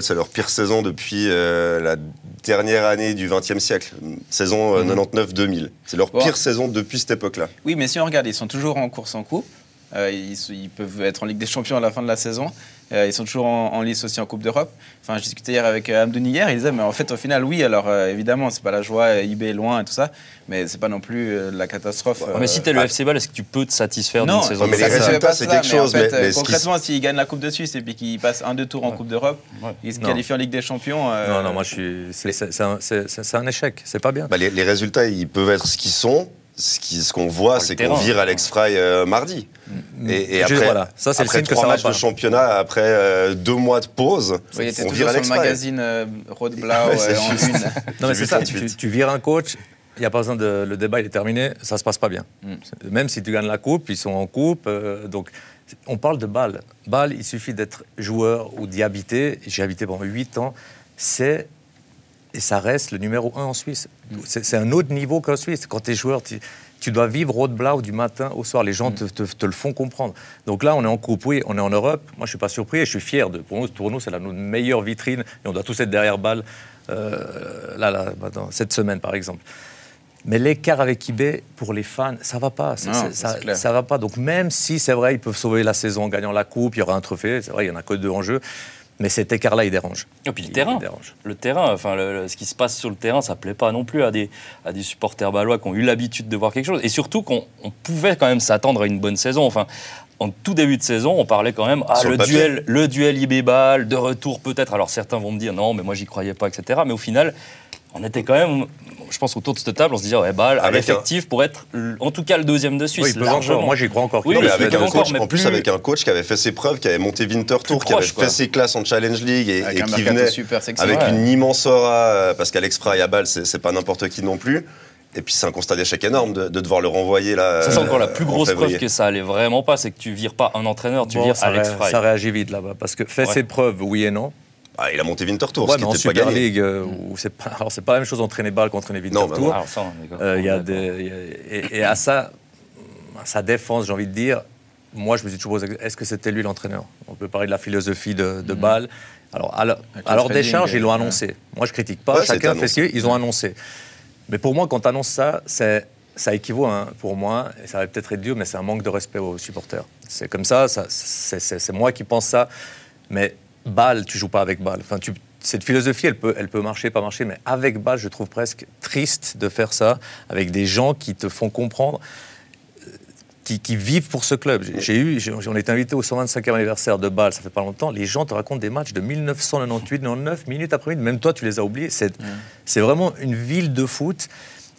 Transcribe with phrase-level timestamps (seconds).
[0.00, 1.96] c'est leur pire saison depuis euh, la
[2.44, 3.94] dernière année du XXe siècle,
[4.30, 5.70] saison euh, 99-2000.
[5.84, 6.20] C'est leur Bon.
[6.20, 7.48] pire saison depuis cette époque-là.
[7.64, 9.46] Oui, mais si on regarde, ils sont toujours en course en coupe.
[9.96, 12.50] Euh, ils peuvent être en Ligue des Champions à la fin de la saison.
[12.90, 14.70] Euh, ils sont toujours en, en lice aussi en Coupe d'Europe.
[15.02, 16.48] Enfin, je discutais hier avec euh, Amdouni hier.
[16.50, 17.62] Il disait, mais en fait, au final, oui.
[17.62, 19.04] Alors, euh, évidemment, c'est pas la joie.
[19.04, 20.10] euh, IB est loin et tout ça,
[20.48, 22.22] mais c'est pas non plus euh, la catastrophe.
[22.22, 22.84] Ouais, mais si t'es le ah.
[22.86, 25.18] FC Ball, est-ce que tu peux te satisfaire non, d'une saison Ouais, mais les résultats,
[25.28, 27.74] pas c'est quelque mais en chose, fait, mais- concrètement, s'ils gagnent la Coupe de Suisse
[27.74, 29.72] et puis qu'ils passent un deux tours en Coupe d'Europe, Ouais.
[29.84, 30.08] ils se Non.
[30.08, 31.10] qualifient en Ligue des Champions.
[31.12, 32.32] euh, Non, non, moi je suis.
[32.32, 32.78] C'est un,
[33.34, 34.26] un échec, c'est pas bien.
[34.30, 36.28] Bah, les, les résultats, ils peuvent être ce qu'ils sont.
[36.56, 39.46] Ce qu'on voit, c'est qu'on vire Alex Fry euh, mardi.
[40.06, 41.88] Et, et après, voilà, ça, c'est le après que trois ça va matchs pas.
[41.90, 45.28] de championnat, après euh, deux mois de pause, Oui, il était on vire sur le
[45.28, 47.48] magazine euh, Rode Blau Ouais, euh, en juste.
[47.48, 47.54] une.
[48.00, 49.56] Non, mais c'est ça, tu, tu vires un coach,
[49.96, 50.64] il n'y a pas besoin de.
[50.68, 52.24] Le débat, il est terminé, ça ne se passe pas bien.
[52.42, 52.54] Mm.
[52.90, 54.66] Même si tu gagnes la coupe, ils sont en coupe.
[54.66, 55.30] euh, donc,
[55.86, 56.60] on parle de Bâle.
[56.86, 59.40] Bâle, il suffit d'être joueur ou d'y habiter.
[59.46, 60.54] J'ai habité pendant 8 ans.
[60.96, 61.48] C'est.
[62.34, 63.88] Et ça reste le numéro 1 en Suisse.
[64.24, 65.66] C'est un autre niveau qu'en Suisse.
[65.66, 66.38] Quand tu es joueur, tu,
[66.78, 68.62] tu dois vivre Rode Blau du matin au soir.
[68.64, 70.12] Les gens te, te- te le font comprendre.
[70.46, 72.02] Donc là, on est en coupe, oui, on est en Europe.
[72.18, 73.38] Moi, je ne suis pas surpris et je suis fier de.
[73.38, 76.18] Pour nous, pour nous c'est la notre meilleure vitrine et on doit tous être derrière
[76.18, 76.44] balle.
[76.90, 79.42] euh, là, là, maintenant, cette semaine, par exemple.
[80.24, 82.74] Mais l'écart avec eBay, pour les fans, ça va pas.
[82.92, 83.98] Non, ça, va pas.
[83.98, 86.80] Donc même si c'est vrai, ils peuvent sauver la saison en gagnant la coupe, il
[86.80, 87.40] y aura un trophée.
[87.40, 88.40] C'est vrai, il y en a que deux en jeu.
[89.00, 90.06] Mais cet écart-là, il dérange.
[90.26, 90.72] Et puis le Il- terrain.
[90.74, 91.14] il dérange.
[91.22, 93.70] Le terrain, enfin, le- le- ce qui se passe sur le terrain, ça plaît pas
[93.70, 94.28] non plus à des,
[94.64, 96.80] à des supporters balois qui ont eu l'habitude de voir quelque chose.
[96.82, 99.44] Et surtout qu'on on pouvait quand même s'attendre à une bonne saison.
[99.44, 99.66] Enfin,
[100.20, 103.86] en tout début de saison, on parlait quand même ah, le, duel, le duel IB-Ball,
[103.86, 104.74] de retour peut-être.
[104.74, 106.80] Alors certains vont me dire non, mais moi j'y croyais pas, etc.
[106.84, 107.34] Mais au final,
[107.94, 108.66] on était quand même,
[109.10, 111.42] je pense, autour de cette table, on se disait ouais, Ball, à un- l'effectif pour
[111.42, 111.66] être
[112.00, 113.14] en tout cas le deuxième de Suisse.
[113.16, 113.62] Oui, largement.
[113.62, 114.22] Moi, j'y crois encore.
[114.26, 116.10] Oui, Non, mais avec un encore, coach, mais en plus plus- avec un coach qui
[116.10, 118.24] avait fait ses preuves, qui avait monté Winter Tour, qui avait quoi.
[118.24, 120.82] fait ses classes en Challenge League et, qui venait super sexy.
[120.82, 121.10] avec Ouais.
[121.10, 124.66] une immense aura, euh, parce qu'Alex Fry à balle, c'est pas n'importe qui non plus.
[125.16, 127.62] Et puis c'est un constat d'échec énorme de, de devoir le renvoyer là.
[127.62, 129.98] Ça, c'est encore la euh, plus grosse preuve que ça allait vraiment pas, c'est que
[129.98, 131.90] tu vires pas un entraîneur, tu Bon, vires ça, Alex Fry.
[131.90, 132.74] ça réagit vite là-bas.
[132.78, 133.32] Parce que fait Ouais.
[133.32, 134.32] ses preuves, oui et non.
[134.80, 136.40] Ah, il a monté Winter Tour, Ouais, ce qui mais en n'était pas Super gagné.
[136.40, 139.14] League, euh, où c'est pas, alors c'est pas la même chose d'entraîner balle qu'entraîner Winter
[139.18, 139.38] Non, Tour.
[139.40, 139.52] non.
[139.52, 140.18] Alors ça, on est d'accord.
[140.22, 141.30] Euh,
[141.72, 142.30] et, à ça,
[143.20, 144.42] à sa défense, j'ai envie de dire,
[144.94, 146.84] moi je me suis toujours posé, est-ce que c'était lui l'entraîneur?
[147.08, 148.88] On peut parler de la philosophie de, de Bâle.
[149.32, 151.36] Alors, à leur, à décharge, ils l'ont annoncé.
[151.54, 152.20] Moi, je critique pas.
[152.20, 152.94] Ouais, Chacun fait ce qu'il veut.
[152.96, 153.54] Ils ont annoncé.
[154.30, 155.86] Mais pour moi, quand tu annonces ça, c'est
[156.16, 158.82] ça équivaut, hein, pour moi, et ça va peut-être être dur, mais c'est un manque
[158.82, 159.84] de respect aux supporters.
[160.08, 162.48] C'est comme ça, ça c'est- c'est c'est moi qui pense ça.
[163.10, 163.34] Mais
[163.66, 164.80] balle, tu joues pas avec balle.
[164.80, 168.08] Enfin, tu- cette philosophie, elle peut, elle peut marcher, pas marcher, mais avec balle, je
[168.08, 169.98] trouve presque triste de faire ça
[170.28, 172.00] avec des gens qui te font comprendre,
[172.86, 172.90] euh,
[173.44, 174.64] qui, qui vivent pour ce club.
[174.78, 177.90] J'ai- eu, on est invité au 125e anniversaire de Bâle, ça fait pas longtemps.
[177.90, 181.04] Les gens te racontent des matchs de 1998, 99, minutes après minute.
[181.04, 181.88] Même toi, tu les as oubliés.
[181.90, 182.12] C'est
[182.64, 184.28] c'est vraiment une ville de foot.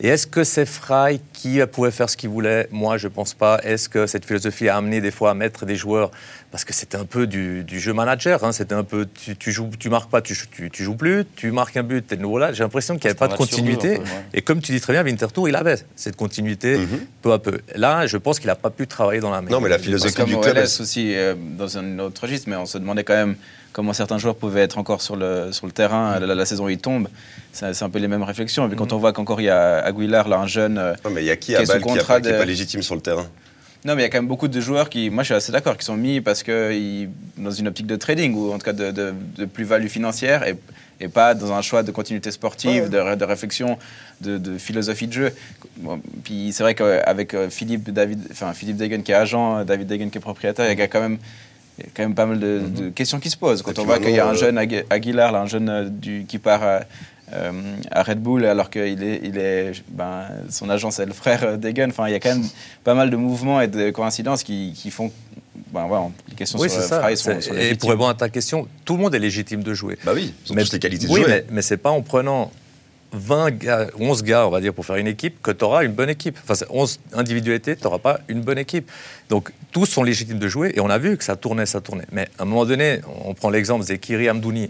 [0.02, 2.70] Et est-ce que c'est Fry qui pouvait faire ce qu'il voulait?
[2.72, 3.60] Moi, je pense pas.
[3.64, 6.10] Est-ce que cette philosophie a amené des fois à mettre des joueurs
[6.52, 8.44] Parce que c'était un peu du, du jeu manager.
[8.44, 8.52] hein.
[8.52, 11.24] C'était un peu tu, tu joues, tu marques pas, tu, tu, tu joues plus.
[11.36, 12.52] Tu marques un but, t'es de nouveau là.
[12.54, 13.98] J'ai l'impression qu'il n'y avait pas de continuité.
[13.98, 14.26] peu, ouais.
[14.34, 16.88] Et comme tu dis très bien, Winterthur, il avait cette continuité Mhm.
[17.22, 17.60] peu à peu.
[17.76, 20.38] Là, je pense qu'il n'a pas pu travailler dans la Non, mais la philosophie du
[20.40, 20.58] club.
[20.58, 23.36] Aussi, euh, dans un autre registre, mais on se demandait quand même
[23.72, 26.70] comment certains joueurs pouvaient être encore sur le, sur le terrain la, la saison où
[26.70, 27.10] ils tombent.
[27.54, 28.66] C'est c'est un peu les mêmes réflexions.
[28.66, 30.80] Et puis quand on voit qu'encore il y a Aguilar, là, un jeune.
[30.80, 32.46] euh, Non, mais il y a qui Qui à est sous qui n'est de- pas
[32.46, 33.28] légitime sur le terrain?
[33.86, 35.52] Non, mais il y a quand même beaucoup de joueurs qui, moi je suis assez
[35.54, 38.66] d'accord, qui sont mis parce que ils- dans une optique de trading ou en tout
[38.66, 40.56] cas de, de- de plus-value financière et,
[41.00, 42.90] et pas dans un choix de continuité sportive, Ouais.
[42.90, 43.78] de, ré- de réflexion,
[44.20, 45.32] de, de philosophie de jeu.
[45.78, 49.88] Bon, puis c'est vrai qu'avec euh, Philippe David, enfin Philippe Degen qui est agent, David
[49.88, 51.18] Degen qui est propriétaire, il y a quand même
[51.78, 53.62] il y a quand même pas mal de, de questions qui se posent.
[53.62, 55.86] Quand on voit qu'il y a un maintenant, jeune Agu- Aguilar, là, un jeune euh,
[55.90, 56.80] du, qui part à,
[57.34, 57.52] euh,
[57.92, 61.58] à Red Bull, alors qu'il est, il est, ben, son agent c'est le frère euh,
[61.58, 61.90] Degen.
[61.90, 62.48] Enfin, il y a quand même
[62.84, 65.12] pas mal de mouvements et de coïncidences qui, qui font.
[65.72, 67.02] Ben, voilà, les questions Oui, sur c'est ça.
[67.02, 69.62] Fry sont, C'est- sont et pour répondre à ta question, tout le monde est légitime
[69.62, 69.98] de jouer.
[70.04, 71.30] Bah oui, ils ont Mais- tous les qualités de oui, jouer.
[71.30, 72.52] mais, mais c'est pas en prenant
[73.12, 75.94] 20 gars, 11 gars, on va dire, pour faire une équipe, que tu auras une
[75.94, 76.38] bonne équipe.
[76.44, 78.90] Enfin, c'est 11 individualités, tu n'auras pas une bonne équipe.
[79.30, 82.06] Donc, tous sont légitimes de jouer, et on a vu que ça tournait, ça tournait.
[82.12, 84.70] Mais à un moment donné, on prend l'exemple Zekiri Amdouni.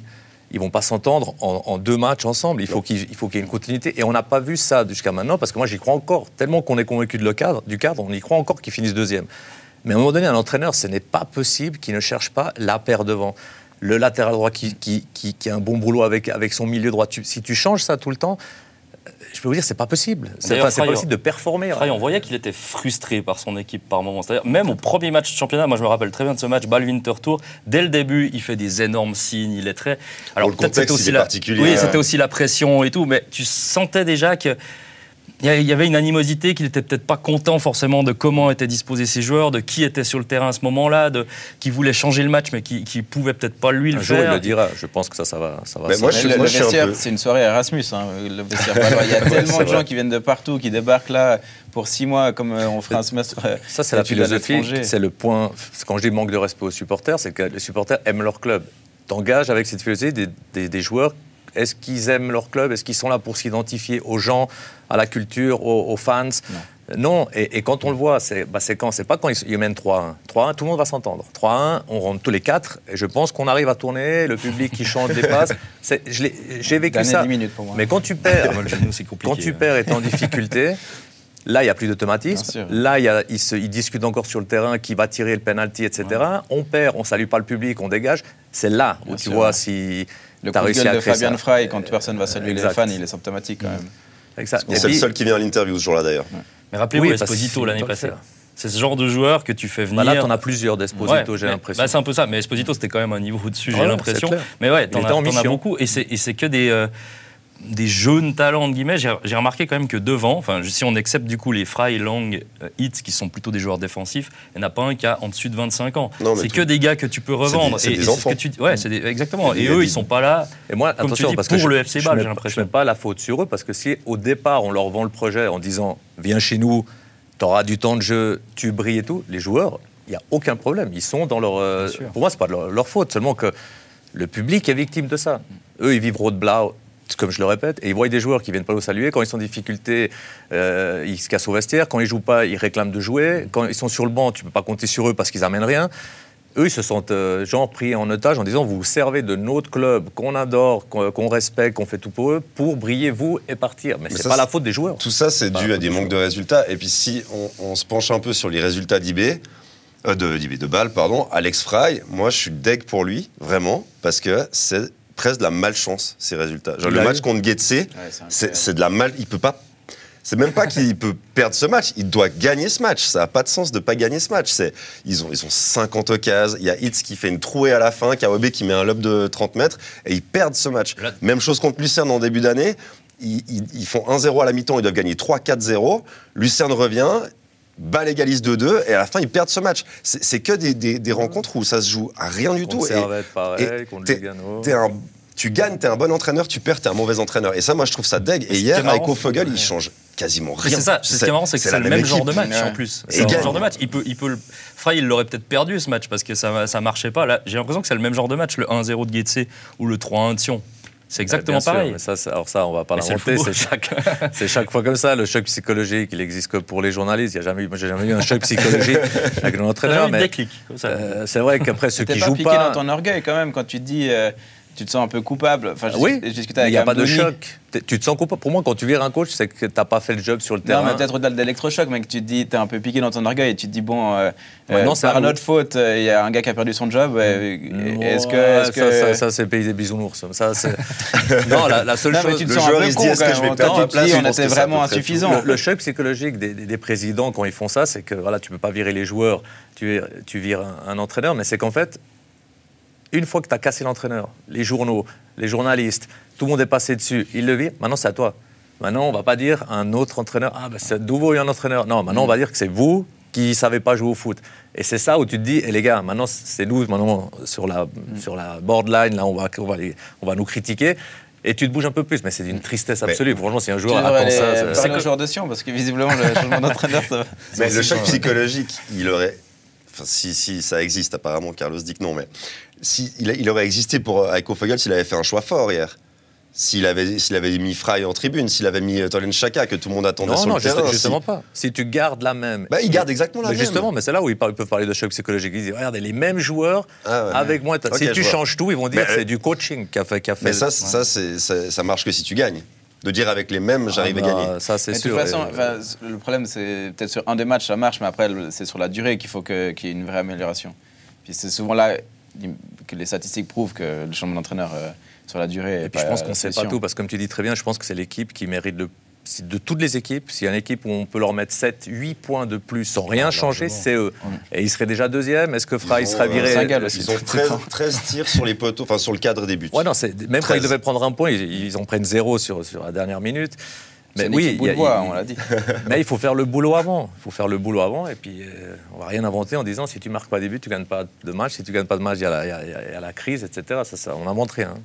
[0.51, 2.61] Ils vont pas s'entendre en, en deux matchs ensemble.
[2.61, 3.01] Il faut qu'il y
[3.37, 3.93] ait une continuité.
[3.99, 6.27] Et on n'a pas vu ça jusqu'à maintenant, parce que moi, j'y crois encore.
[6.31, 8.93] Tellement qu'on est convaincu de le cadre, du cadre, on y croit encore qu'ils finissent
[8.95, 9.25] deuxième.
[9.85, 12.53] Mais à un moment donné, un entraîneur, ce n'est pas possible qu'il ne cherche pas
[12.57, 13.35] la paire devant.
[13.79, 16.91] Le latéral droit qui, qui, qui, qui a un bon boulot avec, avec son milieu
[16.91, 17.07] droit.
[17.07, 18.37] Tu- si tu changes ça tout le temps,
[19.33, 20.31] je peux vous dire, c'est pas possible.
[20.39, 21.71] C'est enfin, c'est pas possible de performer.
[21.71, 24.21] Fry, on voyait qu'il était frustré par son équipe par moment.
[24.21, 26.45] C'est-à-dire, même au premier match de championnat, moi je me rappelle très bien de ce
[26.45, 29.97] match, Ball Winter Tour, dès le début, il fait des énormes signes, il est très.
[30.35, 31.19] le contexte, il est la...
[31.19, 31.77] particulier, Oui, ouais.
[31.77, 34.57] c'était aussi la pression et tout, mais tu sentais déjà que.
[35.41, 39.05] Il y avait une animosité qu'il n'était peut-être pas content forcément de comment étaient disposés
[39.05, 41.25] ses joueurs, de qui était sur le terrain à ce moment-là, de
[41.61, 44.17] qui voulait changer le match mais qui, qui pouvait peut-être pas lui le Un jour,
[44.17, 44.33] il faire.
[44.33, 44.67] le dira.
[44.75, 45.61] Je pense que ça, ça va.
[45.63, 47.85] Ça va Mais moi, je- le, un peu- c'est une soirée Erasmus.
[47.93, 49.03] hein, le vestiaire palois.
[49.05, 51.39] Il y a tellement de gens qui viennent de partout, qui débarquent là
[51.71, 53.37] pour six mois, comme euh, on fera un semestre.
[53.45, 54.61] euh, Ça, c'est la philosophie.
[54.83, 55.51] C'est le point.
[55.87, 58.63] Quand je dis manque de respect aux supporters, c'est que les supporters aiment leur club.
[59.07, 61.13] T'engages avec cette philosophie des, des- des joueurs.
[61.55, 62.71] Est-ce qu'ils aiment leur club?
[62.71, 64.47] Est-ce qu'ils sont là pour s'identifier aux gens,
[64.89, 66.29] à la culture, aux, aux fans?
[66.97, 67.27] Non.
[67.35, 68.89] Et, et quand on le voit, c'est bah, quand?
[68.91, 70.13] C'est pas quand ils, ils mènent 3-1.
[70.33, 71.23] 3-1, tout le monde va s'entendre.
[71.39, 72.79] 3-1, on rentre tous les quatre.
[72.91, 74.25] Et je pense qu'on arrive à tourner.
[74.25, 75.53] Le public qui chante des passes.
[76.07, 77.21] J'ai vécu Dernier ça.
[77.21, 77.75] 10 minutes pour moi.
[77.77, 78.51] Mais quand tu perds,
[79.29, 80.73] quand tu perds et t'es en difficulté,
[81.45, 82.43] là, il n'y a plus d'automatisme.
[82.71, 85.33] Là, il, y a- il se- il discute encore sur le terrain qui va tirer
[85.35, 86.05] le penalty, etc.
[86.49, 88.23] On perd, on salue pas le public, on dégage.
[88.51, 90.05] C'est là où Bien tu sûr, vois si
[90.43, 91.37] Le tu as coup de réussi gueule à de ça.
[91.37, 92.69] Fry, quand personne va saluer Exact.
[92.69, 94.47] les fans, il est symptomatique quand même.
[94.47, 96.25] C'est le seul qui vient à l'interview ce jour-là d'ailleurs.
[96.71, 98.09] Mais rappelez-vous Oui, Esposito l'année passée.
[98.55, 100.03] C'est ce genre de joueur que tu fais venir.
[100.03, 101.81] Bah là, t'en as plusieurs d'Esposito, Ouais, j'ai l'impression.
[101.81, 103.81] bah, c'est un peu ça, mais Esposito, c'était quand même un niveau au-dessus, Ouais, j'ai
[103.83, 104.29] ouais, l'impression.
[104.59, 106.87] Mais ouais, t'en as, beaucoup, et c'est et c'est que des, euh,
[107.61, 108.97] des jeunes talents, entre guillemets.
[108.97, 112.41] J'ai remarqué quand même que devant, enfin, si on accepte du coup les Fry, Lang,
[112.63, 115.05] euh, Hitz, qui sont plutôt des joueurs défensifs, il n'y en a pas un qui
[115.05, 116.09] a en dessus de 25 ans.
[116.37, 117.79] C'est tout- que des gars que tu peux revendre.
[117.79, 118.29] c'est et- des et ce enfants.
[118.31, 119.53] que tu ouais, des- exactement.
[119.53, 120.47] Et eux, des- ils sont pas là.
[120.71, 122.61] Et moi, Comme tu attention, dis, parce que pour je, le FC Bâle, j'ai l'impression.
[122.61, 125.03] Je mets pas la faute sur eux, parce que si au départ, on leur vend
[125.03, 126.85] le projet en disant viens chez nous,
[127.37, 130.21] tu auras du temps de jeu, tu brilles et tout, les joueurs, il n'y a
[130.31, 130.91] aucun problème.
[130.93, 131.57] Ils sont dans leur.
[131.57, 133.51] euh, pour moi, c'est pas de leur, leur faute, seulement que
[134.13, 135.41] le public est victime de ça.
[135.81, 136.73] Eux, ils vivent Roadblau,
[137.17, 139.11] comme je le répète, et ils voient des joueurs qui viennent pas le saluer.
[139.11, 140.11] Quand ils sont en difficulté,
[140.51, 141.87] euh, ils se cassent au vestiaire.
[141.87, 143.47] Quand ils jouent pas, ils réclament de jouer.
[143.51, 145.63] Quand ils sont sur le banc, tu peux pas compter sur eux parce qu'ils amènent
[145.63, 145.89] rien.
[146.57, 149.35] Eux, ils se sentent euh, genre pris en otage en disant vous vous servez de
[149.35, 153.55] notre club qu'on adore, qu'on respecte, qu'on fait tout pour eux, pour briller vous et
[153.55, 153.97] partir.
[153.99, 154.97] Mais, Mais c'est pas la faute des joueurs.
[154.97, 156.67] Tout ça, c'est dû à des des manques de résultats.
[156.69, 159.39] Et puis, si on, on se penche un peu sur les résultats d'IB,
[160.07, 164.21] euh, de, de Bâle, pardon, Alex Fry, moi, je suis deg pour lui, vraiment, parce
[164.21, 166.77] que c'est presque de la malchance, ces résultats.
[166.79, 167.21] Genre, le match eu.
[167.21, 167.87] contre Getse,
[168.29, 169.11] c'est c'est, de la mal.
[169.19, 169.61] Il peut pas.
[170.23, 173.03] C'est même pas qu'il peut perdre ce match, il doit gagner ce match.
[173.05, 174.49] Ça n'a pas de sens de pas gagner ce match.
[174.51, 174.73] C'est,
[175.05, 177.79] ils, ont, ils ont 50 occasions, il y a Hitz qui fait une trouée à
[177.79, 180.95] la fin, Kawabe qui met un lob de 30 mètres, et ils perdent ce match.
[181.01, 182.75] Là- Même chose contre Lucerne en début d'année.
[183.21, 186.03] Ils, ils- ils font 1-0 à la mi-temps, ils doivent gagner 3-4-0.
[186.35, 187.09] Lucerne revient,
[187.79, 189.83] Bâle égalise 2-2, et à la fin, ils perdent ce match.
[190.03, 192.85] C'est, que des, des- des rencontres où ça se joue à rien du tout.
[192.85, 194.61] Et- pareil, et contre t'es- Lugano.
[194.61, 194.91] t'es un-
[195.35, 197.55] tu gagnes, t'es un bon entraîneur, tu perds, t'es un mauvais entraîneur.
[197.55, 198.45] Et ça, moi, je trouve ça deg.
[198.49, 200.75] Et hier, Avec Fogel, c'est- il change quasiment rien.
[200.75, 202.33] C'est ça, c'est ce qui est marrant, c'est que c'est la le même genre de
[202.33, 202.61] match Ouais.
[202.63, 203.05] en plus.
[203.07, 203.75] C'est le même genre de match.
[203.79, 204.39] Il peut, il peut le...
[204.75, 207.25] Fry, il l'aurait peut-être perdu ce match parce que ça, ça marchait pas.
[207.25, 209.47] Là, j'ai l'impression que c'est le même genre de match, le 1-0 de Getse
[209.79, 210.61] ou le 3-1 de Sion.
[211.11, 211.91] C'est exactement sûr, pareil.
[211.91, 213.35] mais ça, alors ça, on va pas l'inventer.
[213.37, 213.89] C'est chaque,
[214.31, 215.15] c'est chaque fois comme ça.
[215.15, 217.33] Le choc psychologique, il existe que pour les journalistes.
[217.33, 218.97] Il y a jamais, eu- moi, j'ai jamais eu un choc psychologique
[219.41, 220.09] avec un T'as entraîneur.
[220.09, 220.49] Mais déclic.
[220.85, 223.51] euh, c'est vrai qu'après ceux qui pas jouent piqué pas, dans ton orgueil quand même
[223.51, 224.07] quand tu te dis.
[224.11, 224.29] euh,
[224.75, 225.71] tu te sens un peu coupable.
[225.73, 227.59] Enfin, j'ai- oui, j'ai discuté mais avec il n'y a pas de choc.
[227.85, 228.39] Tu te sens coupable.
[228.41, 230.39] Pour moi, quand tu vires un coach, c'est que tu n'as pas fait le job
[230.39, 230.83] sur le Non, terrain.
[230.87, 233.23] mais peut-être au-delà de l'électrochoc, mec, tu te dis, t'es un peu piqué dans ton
[233.25, 234.31] orgueil et tu te dis, bon, euh,
[234.69, 236.73] Maintenant, euh, c'est par notre faute, euh, il y a un gars qui a perdu
[236.73, 237.15] son job.
[237.17, 237.57] euh,
[238.01, 238.71] Est-ce que.
[238.71, 238.91] Que...
[238.91, 240.25] ça, ça, ça, c'est le pays des bisounours.
[240.31, 240.51] Ça,
[241.49, 242.39] non, la, la seule non, mais chose.
[242.39, 244.03] tu te le sens joueur, un peu con dit, que je vais perdre tu te
[244.03, 245.31] dis, Je on que était vraiment insuffisant.
[245.41, 248.39] Le, le choc psychologique des, des- des présidents quand ils font ça, c'est que voilà,
[248.39, 249.43] tu peux pas virer les joueurs,
[249.75, 251.99] tu, tu vires un, un entraîneur, mais c'est qu'en fait,
[253.11, 255.05] une fois que tu as cassé l'entraîneur, les journaux,
[255.37, 258.35] les journalistes, tout le monde est passé dessus, ils le virent, maintenant c'est à toi.
[258.81, 261.85] Maintenant, on va pas dire un autre entraîneur, ah ben c'est nouveau un entraîneur.
[261.85, 264.37] Non, maintenant on va dire que c'est vous qui savez pas jouer au foot.
[264.73, 267.67] Et c'est ça où tu te dis, eh les gars, maintenant c'est nous, maintenant sur
[267.67, 267.87] la,
[268.17, 270.95] sur la borderline, là on va, on, va les- on va nous critiquer.
[271.43, 273.35] Et tu te bouges un peu plus, mais c'est d'une tristesse Mais- absolue.
[273.35, 276.33] Franchement, si un joueur attend ça, c'est- aux joueurs de Sion parce que visiblement, le
[276.35, 277.25] changement d'entraîneur, ça va.
[277.57, 279.35] Mais le choc psychologique, il aurait.
[279.99, 282.27] Enfin, si, si ça existe, apparemment, Carlos dit que non, mais
[282.81, 285.97] si, il, aurait existé pour euh, Heiko Fogel s'il avait fait un choix fort hier.
[286.51, 289.75] S'il avait, s'il avait mis Fry en tribune, s'il avait mis euh, Tolen Chaka, que
[289.75, 290.89] tout le monde attendait Non, sur non, le juste- terrain.
[290.91, 291.43] justement si- pas.
[291.53, 292.65] Si tu gardes la même.
[292.71, 293.63] Bah, il garde exactement la Mais même.
[293.65, 295.51] Justement, mais c'est là où ils, parlent- ils peuvent parler de choc psychologique.
[295.53, 297.31] Ils disent, regardez, les mêmes joueurs Ah ouais.
[297.35, 297.77] avec moi.
[297.93, 298.31] Si tu vois.
[298.31, 300.25] changes tout, ils vont dire euh, c'est du coaching qui a fait.
[300.25, 302.61] Fait Mais ça, ça, ça marche que si tu gagnes.
[303.03, 304.59] De dire avec les mêmes, j'arrive Ah à bah, gagner.
[304.59, 305.11] Ça, c'est Mais de sûr.
[305.11, 308.07] toute façon, Et, enfin, le problème, c'est peut-être sur un des matchs, ça marche, mais
[308.07, 310.75] après, c'est sur la durée qu'il faut qu'il y ait une vraie amélioration.
[311.23, 311.97] Puis c'est souvent là
[312.87, 314.89] que les statistiques prouvent que le changement d'entraîneur, euh,
[315.27, 315.85] sur la durée.
[315.85, 317.43] Et puis je pense qu'on ne sait pas tout, parce que comme tu dis très
[317.43, 318.89] bien, je pense que c'est l'équipe qui mérite le
[319.41, 321.85] de toutes les équipes, s'il y a une équipe où on peut leur mettre 7,
[321.87, 324.13] 8 points de plus sans rien Ah, changer, c'est eux.
[324.51, 325.53] Et ils seraient déjà deuxième.
[325.55, 326.87] Est-ce que Ils sera viré euh.
[326.95, 329.69] Ils ont 13, 13 tirs sur les poteaux, enfin sur le cadre des buts.
[329.73, 329.91] Ouais, non,
[330.29, 330.57] même quand 13.
[330.57, 333.53] ils devaient prendre un point, ils, ils en prennent zéro sur, sur la dernière minute.
[334.17, 335.35] Mais oui, il y a- bois, il- on l'a dit.
[335.87, 337.11] mais il faut faire le boulot avant.
[337.17, 339.85] Il faut faire le boulot avant et puis euh, on va rien inventer en disant
[339.85, 341.53] si tu marques pas des buts, tu gagnes pas de match.
[341.53, 342.95] Si tu gagnes pas de match, il y a la, il y a- il y
[342.95, 343.81] a la crise, etc.
[343.85, 344.73] Ça, ça, on n'invente rien.
[344.75, 344.81] hein.